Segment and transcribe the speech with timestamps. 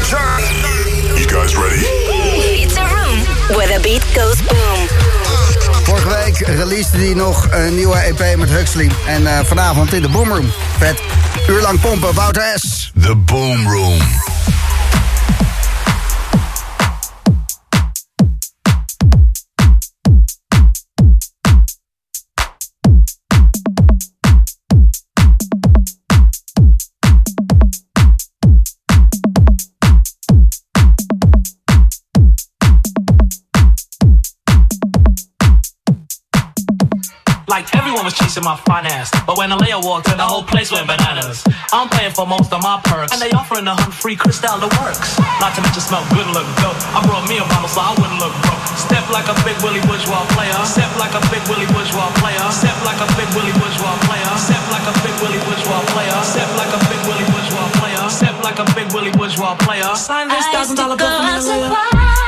[0.00, 1.84] You guys ready?
[2.62, 3.18] It's a room
[3.54, 4.88] where the beat goes boom.
[5.84, 8.90] Vorige week releasede hij nog een nieuwe EP met Huxley.
[9.06, 10.52] En uh, vanavond in de Boomroom.
[10.78, 11.00] Vet.
[11.48, 12.92] Uur lang pompen, Wouter S.
[13.00, 13.98] The Boom Room.
[37.50, 39.10] Like everyone was chasing my finance.
[39.26, 41.42] But when a layer walked in, the whole place went bananas.
[41.74, 43.10] I'm paying for most of my perks.
[43.10, 45.18] And they offering a hunt free crystal that works.
[45.42, 46.78] Not to mention smell good and look dope.
[46.94, 48.62] I brought me a bottle so I wouldn't look broke.
[48.78, 50.54] Step like a big Willie bourgeois player.
[50.62, 52.46] Step like a big Willie bourgeois player.
[52.54, 54.30] Step like a big Willie bourgeois player.
[54.38, 56.14] Step like a big Willie bourgeois player.
[56.22, 58.04] Step like a big Willie bourgeois player.
[58.14, 59.90] Step like a big Willie bourgeois player.
[59.98, 62.19] Sign this thousand dollar bill for me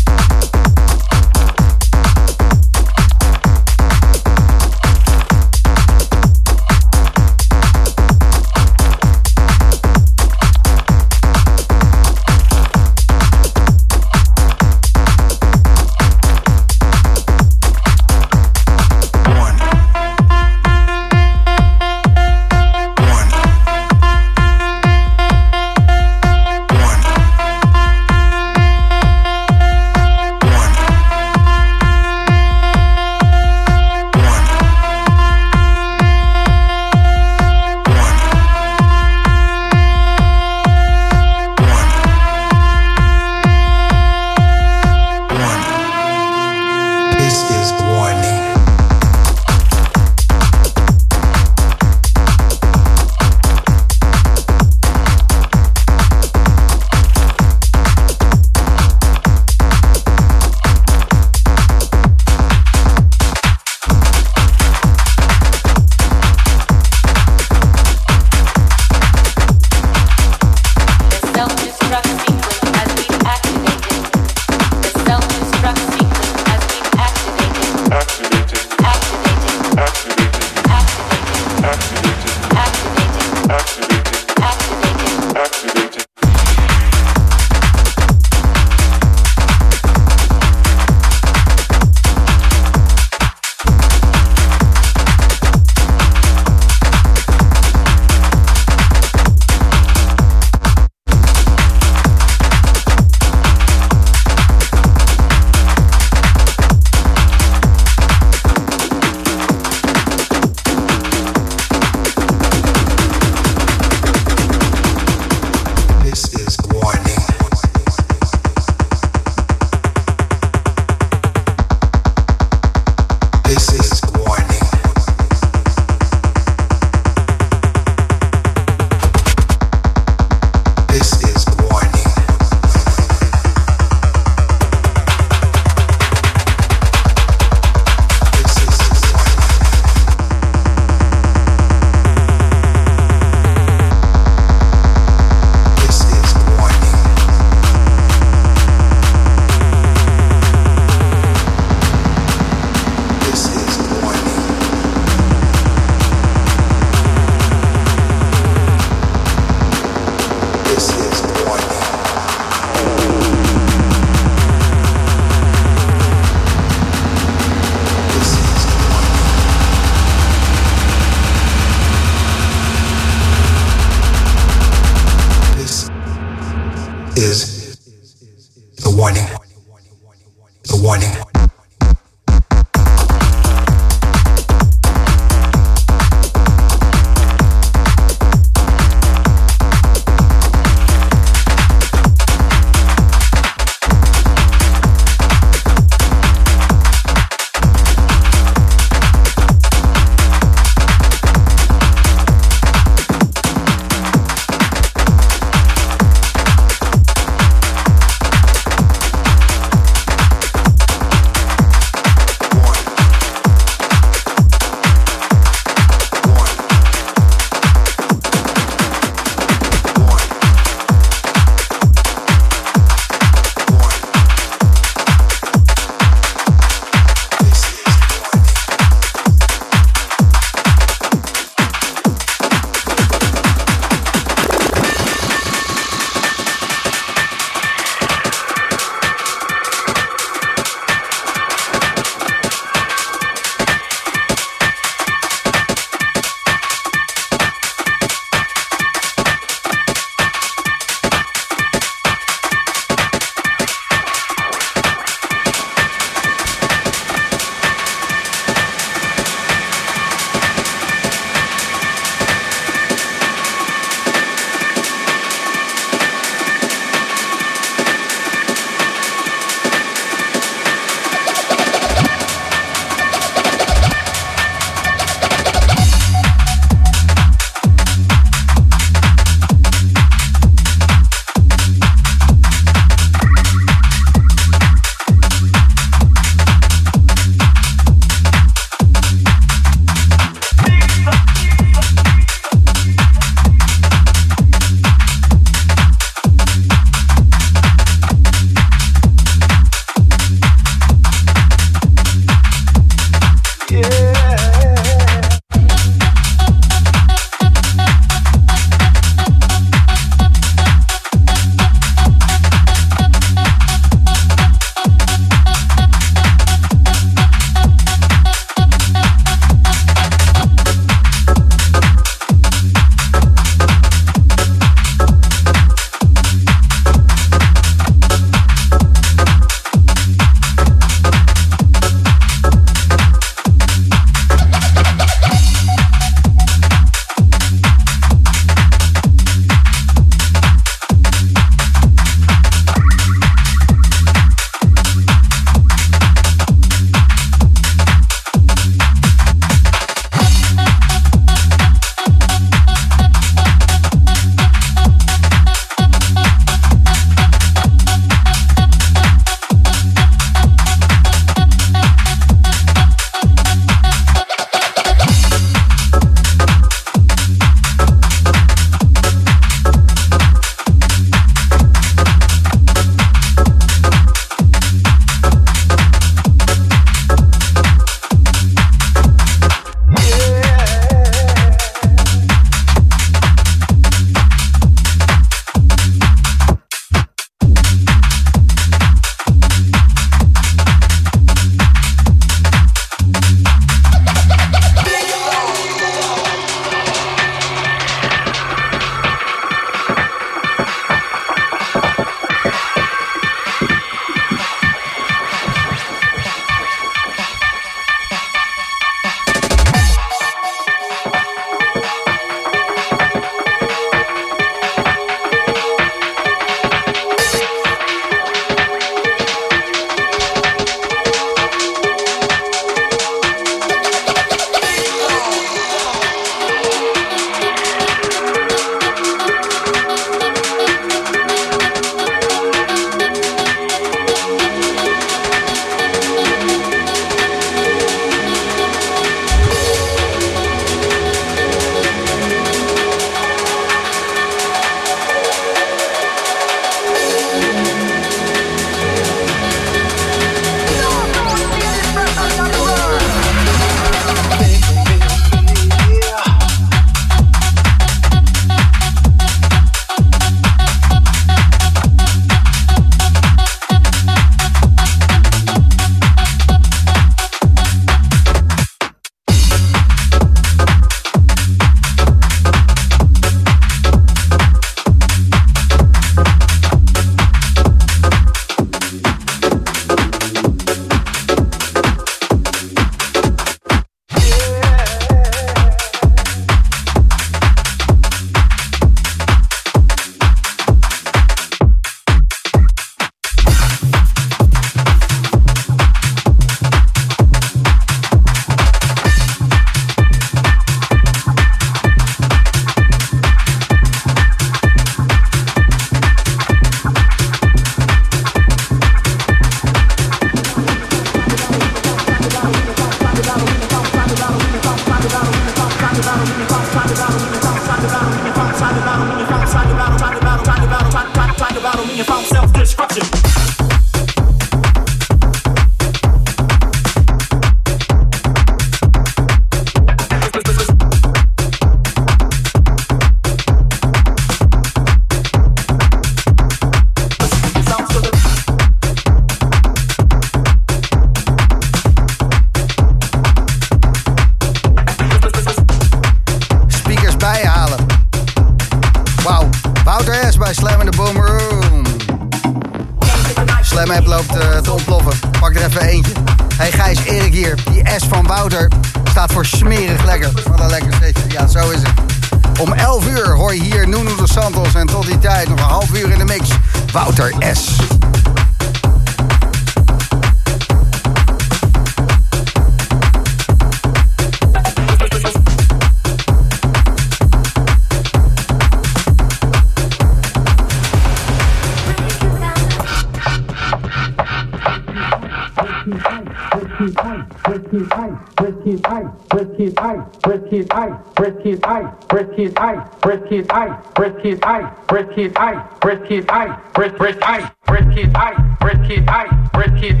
[595.38, 600.00] Ice, brisket ice, brisket brisket high, brisket high, brisket high, brisket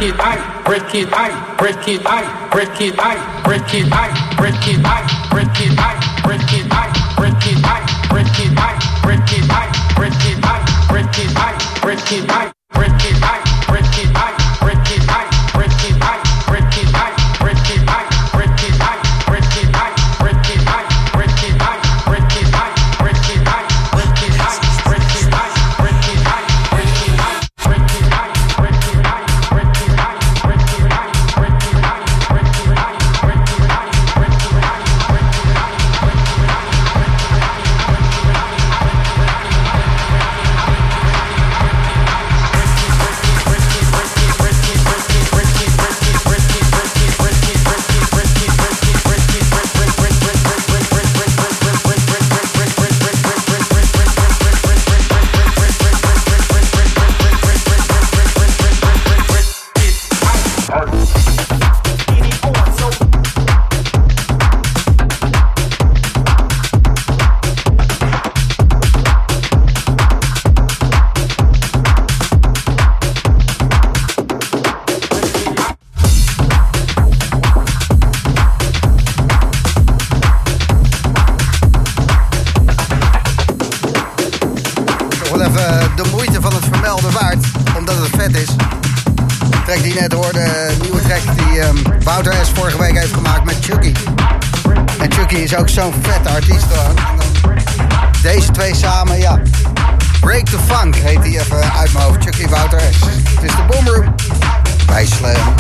[0.04, 4.68] it, I break it, I break it, I break it, I break it, I break
[4.68, 9.32] it, I break it, I break it, I break it, I break it, I break
[9.32, 12.53] it, I break it, I break it, I break it, I
[100.22, 102.24] Break the Funk heet die even uit mijn hoofd.
[102.24, 102.82] Chucky Wouter.
[102.82, 104.16] Het is de Boomroom
[104.86, 105.56] bij Slam.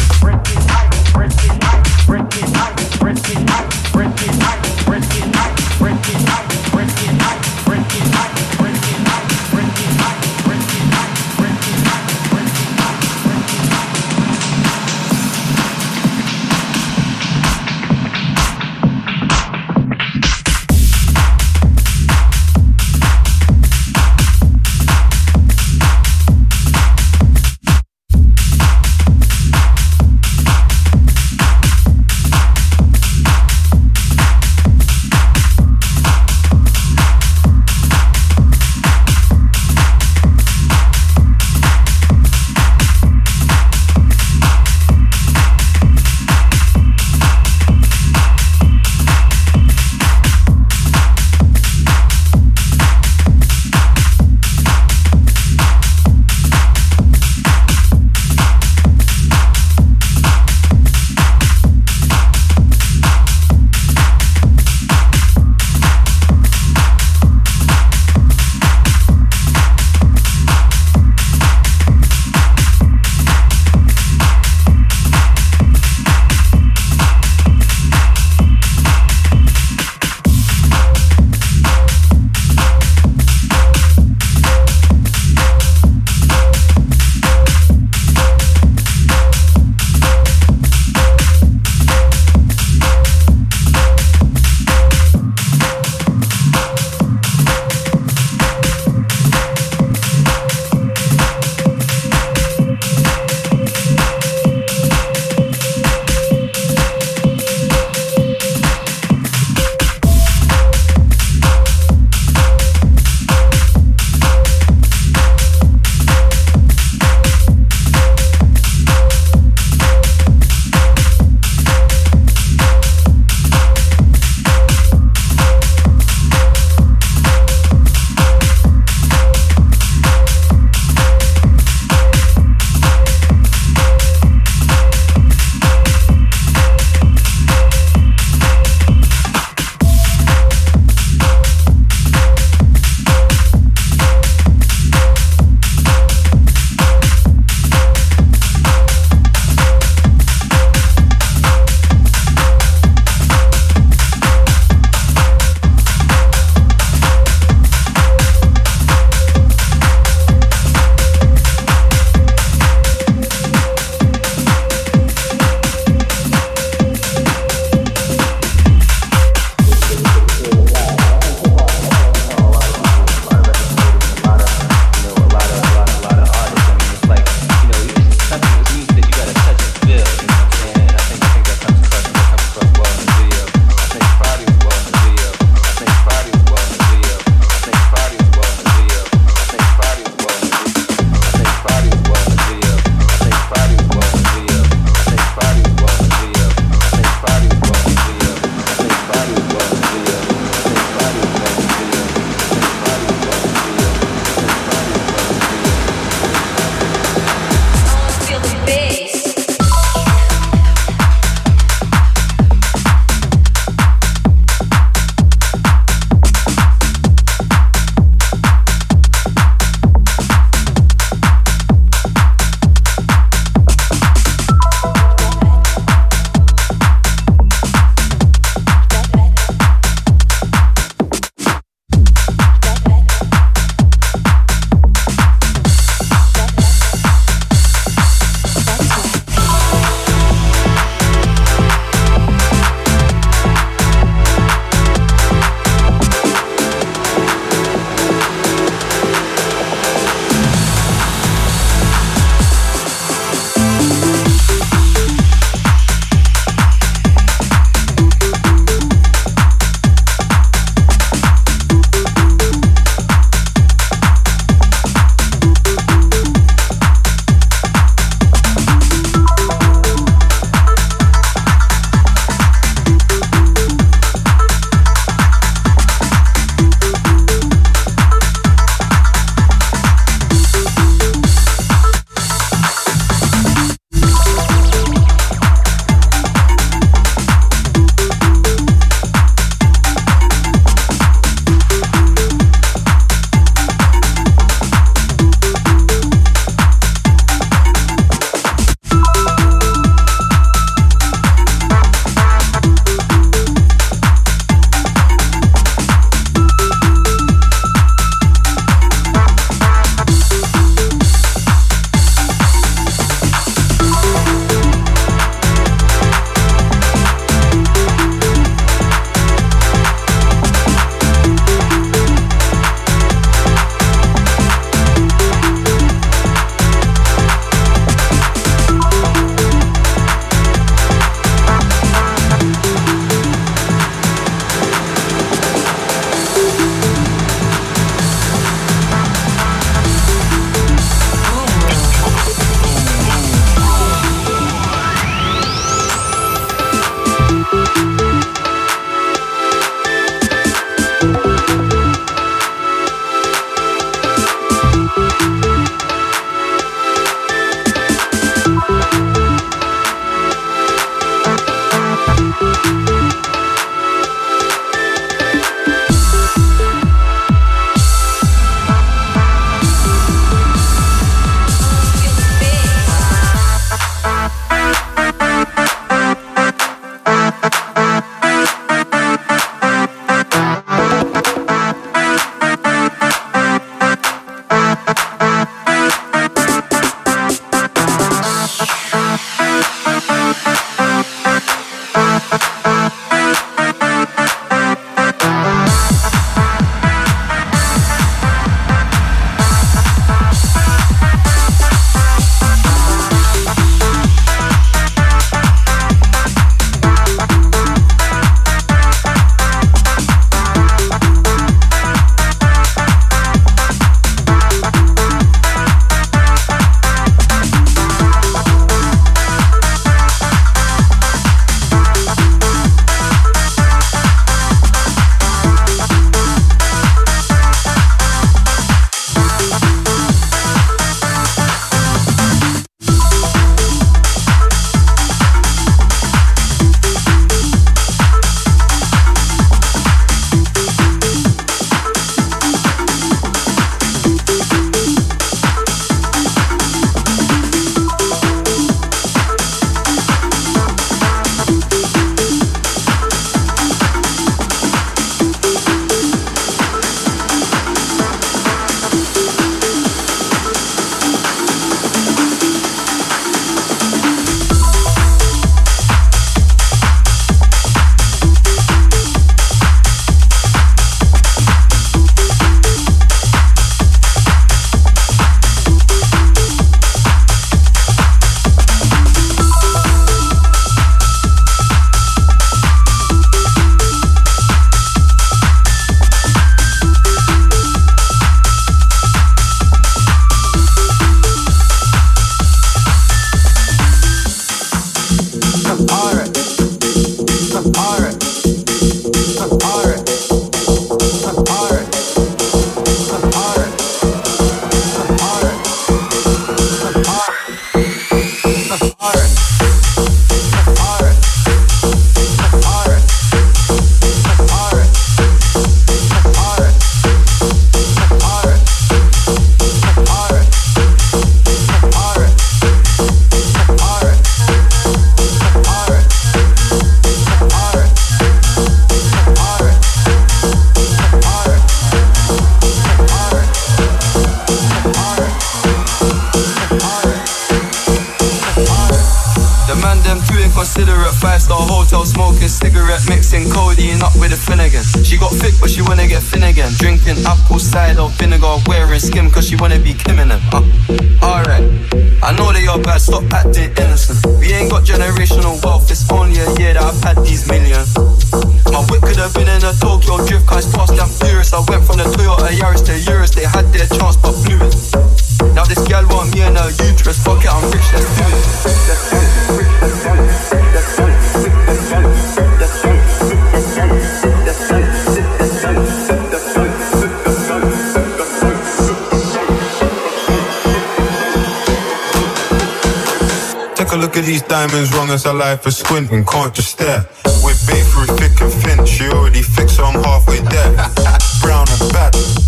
[585.43, 587.05] life is squinting, can't just stare.
[587.45, 590.71] We've been through thick and thin, she already fixed, so I'm halfway there.
[591.41, 592.42] Brown and bad.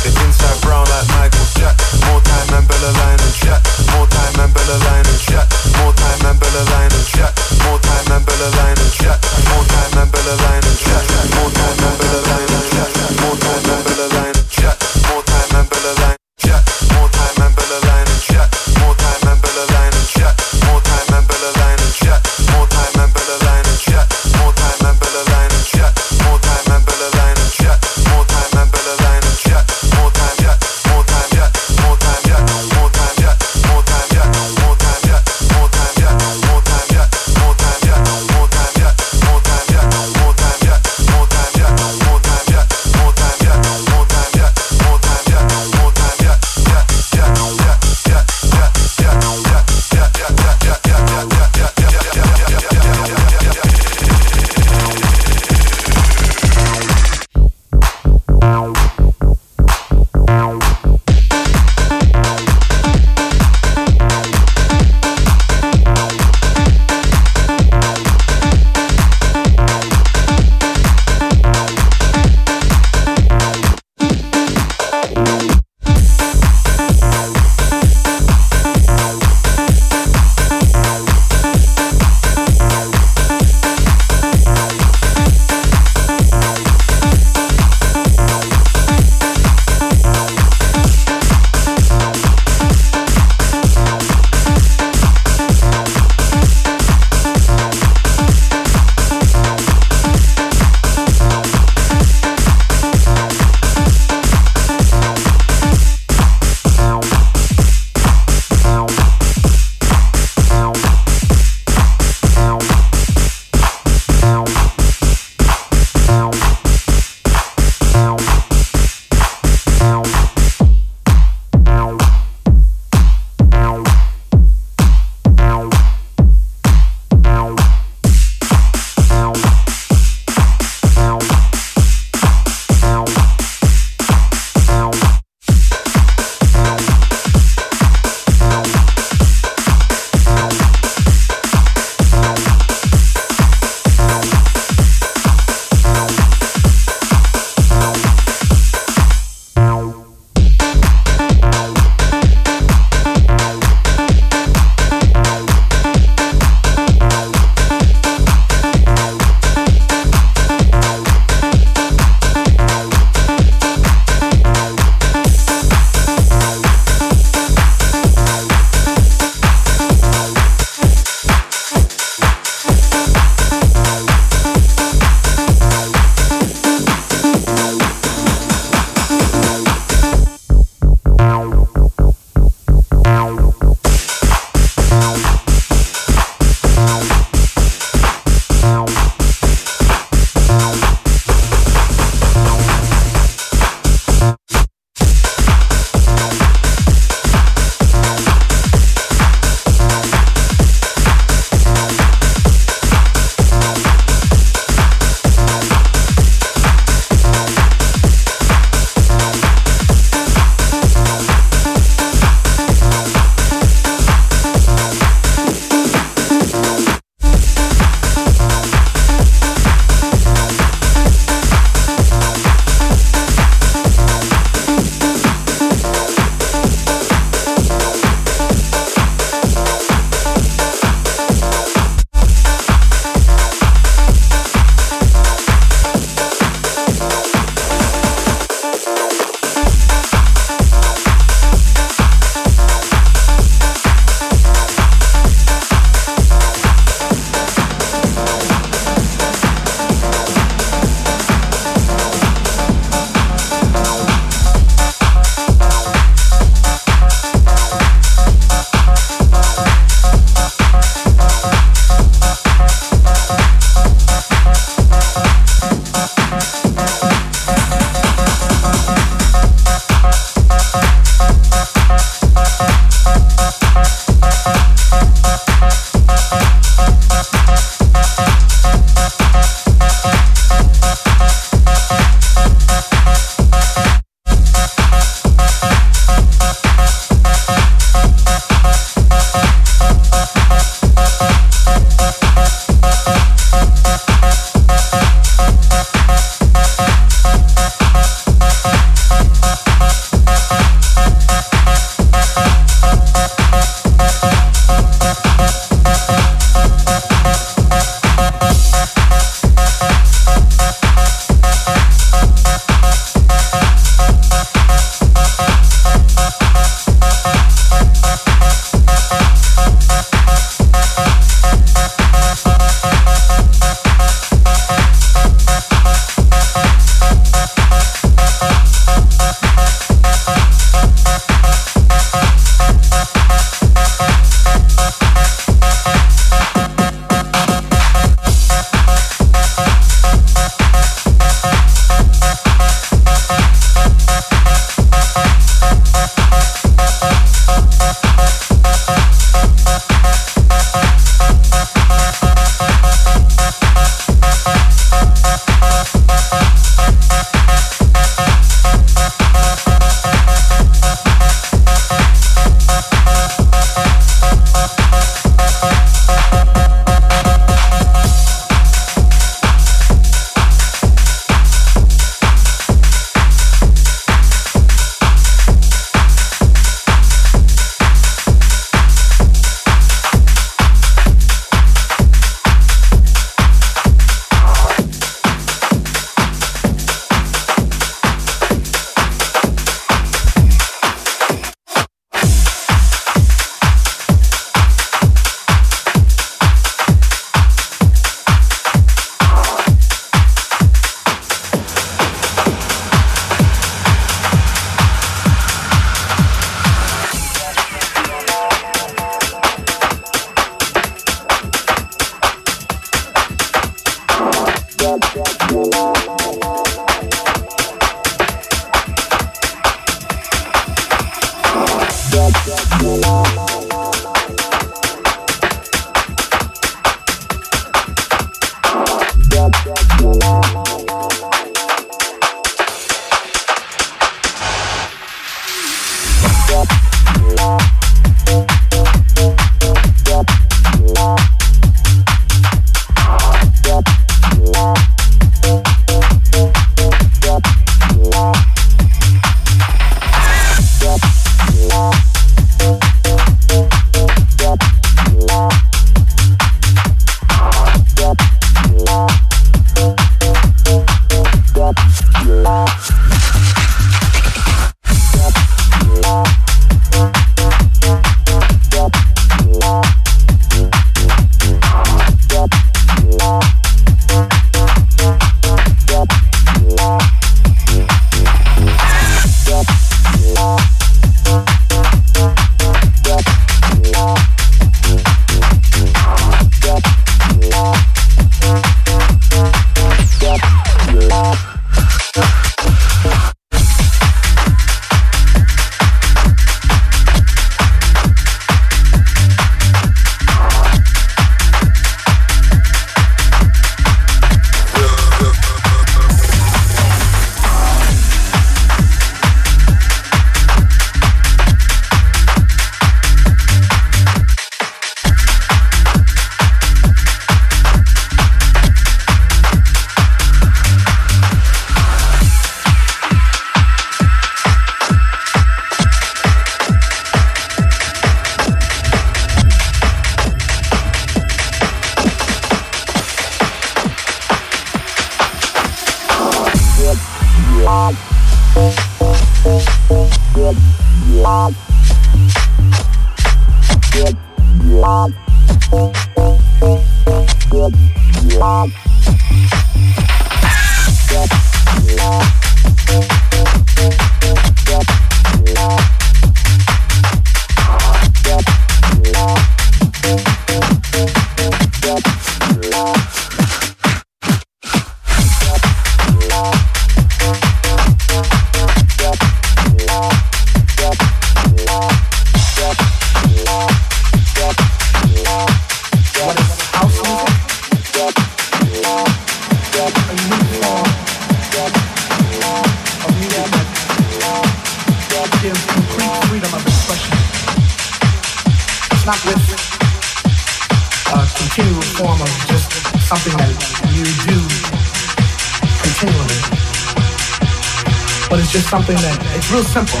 [599.48, 600.00] It's real simple.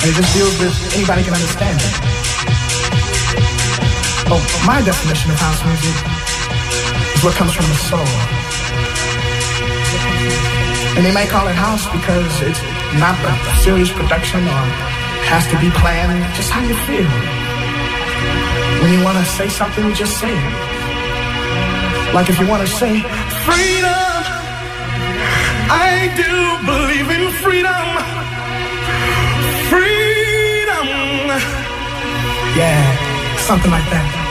[0.00, 1.92] And it just deals with, anybody can understand it.
[4.32, 5.92] Oh, my definition of house music
[7.12, 8.08] is what comes from the soul.
[10.96, 12.62] And they may call it house because it's
[12.96, 14.64] not a serious production or
[15.28, 17.12] has to be planned, just how you feel.
[18.80, 20.54] When you want to say something, you just say it.
[22.14, 23.04] Like if you want to say,
[23.44, 24.16] freedom,
[25.68, 26.32] I do
[26.64, 27.32] believe in.
[27.42, 28.41] Freedom.
[32.54, 34.21] Yeah, something like that.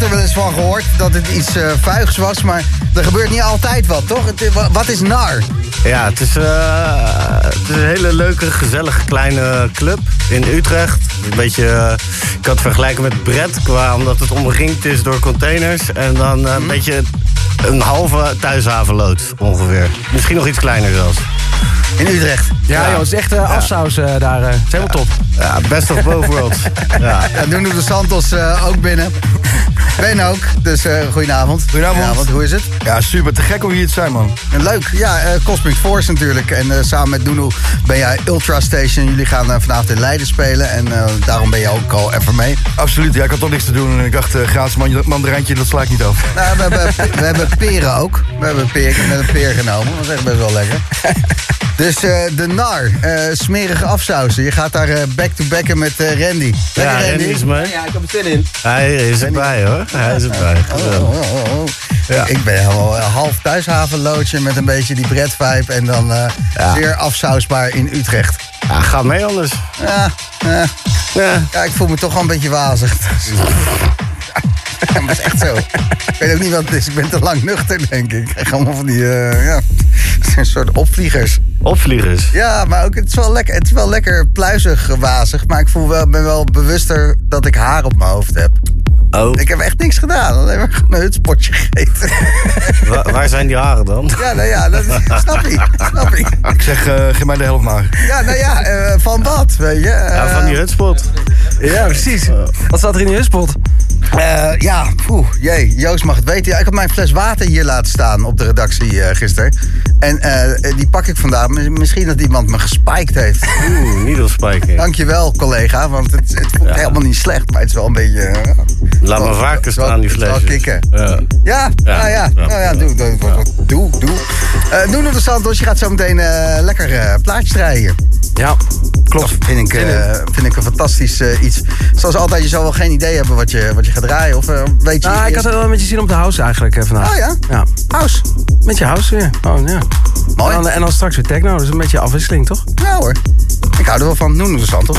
[0.00, 2.62] Had er wel eens van gehoord dat het iets eh vuigs was, maar
[2.94, 4.26] er gebeurt niet altijd wat, toch?
[4.26, 5.42] Het, eh, wa- wat is NAR?
[5.84, 6.44] Ja, het is, eh,
[7.42, 9.98] het is een hele leuke, gezellige kleine club
[10.30, 10.98] in Utrecht.
[11.30, 11.96] Een beetje,
[12.34, 15.92] ik kan het vergelijken met Brett, qua, omdat het omringd is door containers.
[15.92, 17.02] En dan eh, een beetje
[17.66, 19.88] een halve thuishavenlood ongeveer.
[20.12, 21.18] Misschien nog iets kleiner zelfs.
[21.96, 22.46] In Utrecht.
[22.66, 24.42] Ja, joh, het is echt uh, afsaus daar.
[24.42, 25.06] Het is helemaal top.
[25.38, 26.56] Ja, best of both worlds.
[27.00, 27.28] Ja.
[27.34, 29.12] En nu doet de Santos eh, ook binnen.
[30.00, 31.64] Ben ook, dus eh goedenavond.
[31.70, 32.28] Goedenavond.
[32.28, 32.62] hoe is het?
[32.84, 33.32] Ja, super.
[33.32, 34.32] Te gek om hier te zijn, man.
[34.52, 36.50] En Leuk, ja, eh, Cosmic Force natuurlijk.
[36.50, 37.50] En eh, samen met Doeno
[37.86, 39.04] ben jij Ultra Station.
[39.04, 40.70] Jullie gaan eh, vanavond in Leiden spelen.
[40.70, 42.56] En eh, daarom ben je ook al even mee.
[42.76, 43.14] Absoluut.
[43.14, 43.98] Ja, ik had toch niks te doen.
[43.98, 46.24] En ik dacht, eh, gratis man- mandarijntje, dat sla ik niet over.
[46.34, 48.22] Nou, we, hebben, we hebben peren ook.
[48.38, 49.92] We hebben peren met een peer genomen.
[49.96, 50.78] Dat is echt best wel lekker.
[51.76, 54.42] Dus eh, de nar, eh, smerige afsausen.
[54.42, 56.52] Je gaat daar eh, back-to-backen met eh, Randy.
[56.74, 57.68] Ja, Lekker, Randy is mee.
[57.68, 58.46] Ja, ik heb er zin in.
[58.62, 59.84] Hij is erbij hoor.
[59.96, 60.56] Hij is erbij.
[60.74, 61.64] Oh, oh, oh, oh.
[62.10, 62.26] Ja.
[62.26, 65.72] Ik ben helemaal een half thuishavenloodje met een beetje die Brett-vibe.
[65.72, 66.74] En dan eh, Ja.
[66.74, 68.42] zeer afsausbaar in Utrecht.
[68.68, 69.52] Ja, ga mee anders.
[69.84, 70.10] Ja,
[71.52, 71.62] ja.
[71.64, 72.96] Ik voel me toch wel een beetje wazig.
[74.94, 75.56] Ja, maar het is echt zo.
[75.56, 76.88] Ik weet ook niet wat het is.
[76.88, 78.28] Ik ben te lang nuchter, denk ik.
[78.28, 79.60] Ik krijg allemaal van die, eh, ja,
[80.36, 81.38] een soort opvliegers.
[81.58, 82.30] Opvliegers.
[82.32, 85.46] Ja, maar ook, het, is wel lekker, het is wel lekker pluizig wazig.
[85.46, 88.50] Maar ik voel wel, ben wel bewuster dat ik haar op mijn hoofd heb.
[89.10, 90.32] Oh, Ik heb echt niks gedaan.
[90.32, 92.08] Alleen maar gewoon een hutspotje gegeten.
[92.88, 94.10] wa- waar zijn die haren dan?
[94.20, 94.82] Ja, nou ja, dat
[95.20, 95.66] snap ik.
[95.90, 96.26] Snap ik.
[96.52, 97.88] Ik zeg, eh geef mij de helft maar.
[98.06, 99.88] Ja, nou ja, eh, van wat, weet je.
[99.88, 101.10] Ja, van die Eh, hutspot.
[101.60, 102.28] Ja, precies.
[102.68, 103.52] Wat staat er in die hutspot?
[104.16, 106.52] Eh, ja, poeh, jee, Joost mag het weten.
[106.52, 109.56] Ja, ik had mijn fles water hier laten staan op de redactie eh gisteren.
[109.98, 111.48] En eh, die pak ik vandaag.
[111.48, 113.46] Misschien dat iemand me gespiked heeft.
[113.70, 114.76] Oeh, needle spiking.
[114.82, 115.88] Dankjewel, collega.
[115.88, 118.30] Want het, het voelt helemaal niet slecht, maar het is wel een beetje...
[119.00, 120.44] Laat wel- maar vaker wel- staan, die wel flesjes.
[120.50, 120.80] kicken.
[120.90, 121.20] Ja.
[121.44, 121.70] Ja, Ja.
[121.84, 123.16] nou ja, nou doe, doe,
[123.66, 124.18] doe, doe.
[124.88, 126.16] Nuno de Santos, je gaat zo meteen
[126.64, 127.94] lekker plaatjes draaien hier.
[128.34, 128.56] Ja,
[129.04, 129.30] klopt.
[129.30, 129.86] Dat vind ik,
[130.32, 131.62] vind ik een fantastisch iets.
[131.94, 134.36] Zoals altijd, je zal wel geen idee hebben wat je, wat je gaat draaien.
[134.36, 135.08] Of eh, weet je...
[135.08, 137.10] Nou, ik had er wel een beetje zin op de house eigenlijk eh, vandaag.
[137.10, 137.34] Oh ja?
[137.48, 138.20] Ja, House.
[138.64, 139.30] met je house weer.
[139.46, 139.78] Oh, ja.
[140.36, 140.54] Mooi.
[140.56, 142.64] En dan, en dan straks weer techno, dus een beetje afwisseling, toch?
[142.74, 143.14] Ja hoor.
[143.78, 144.36] Ik hou er wel van.
[144.36, 144.96] Nuno de Santos.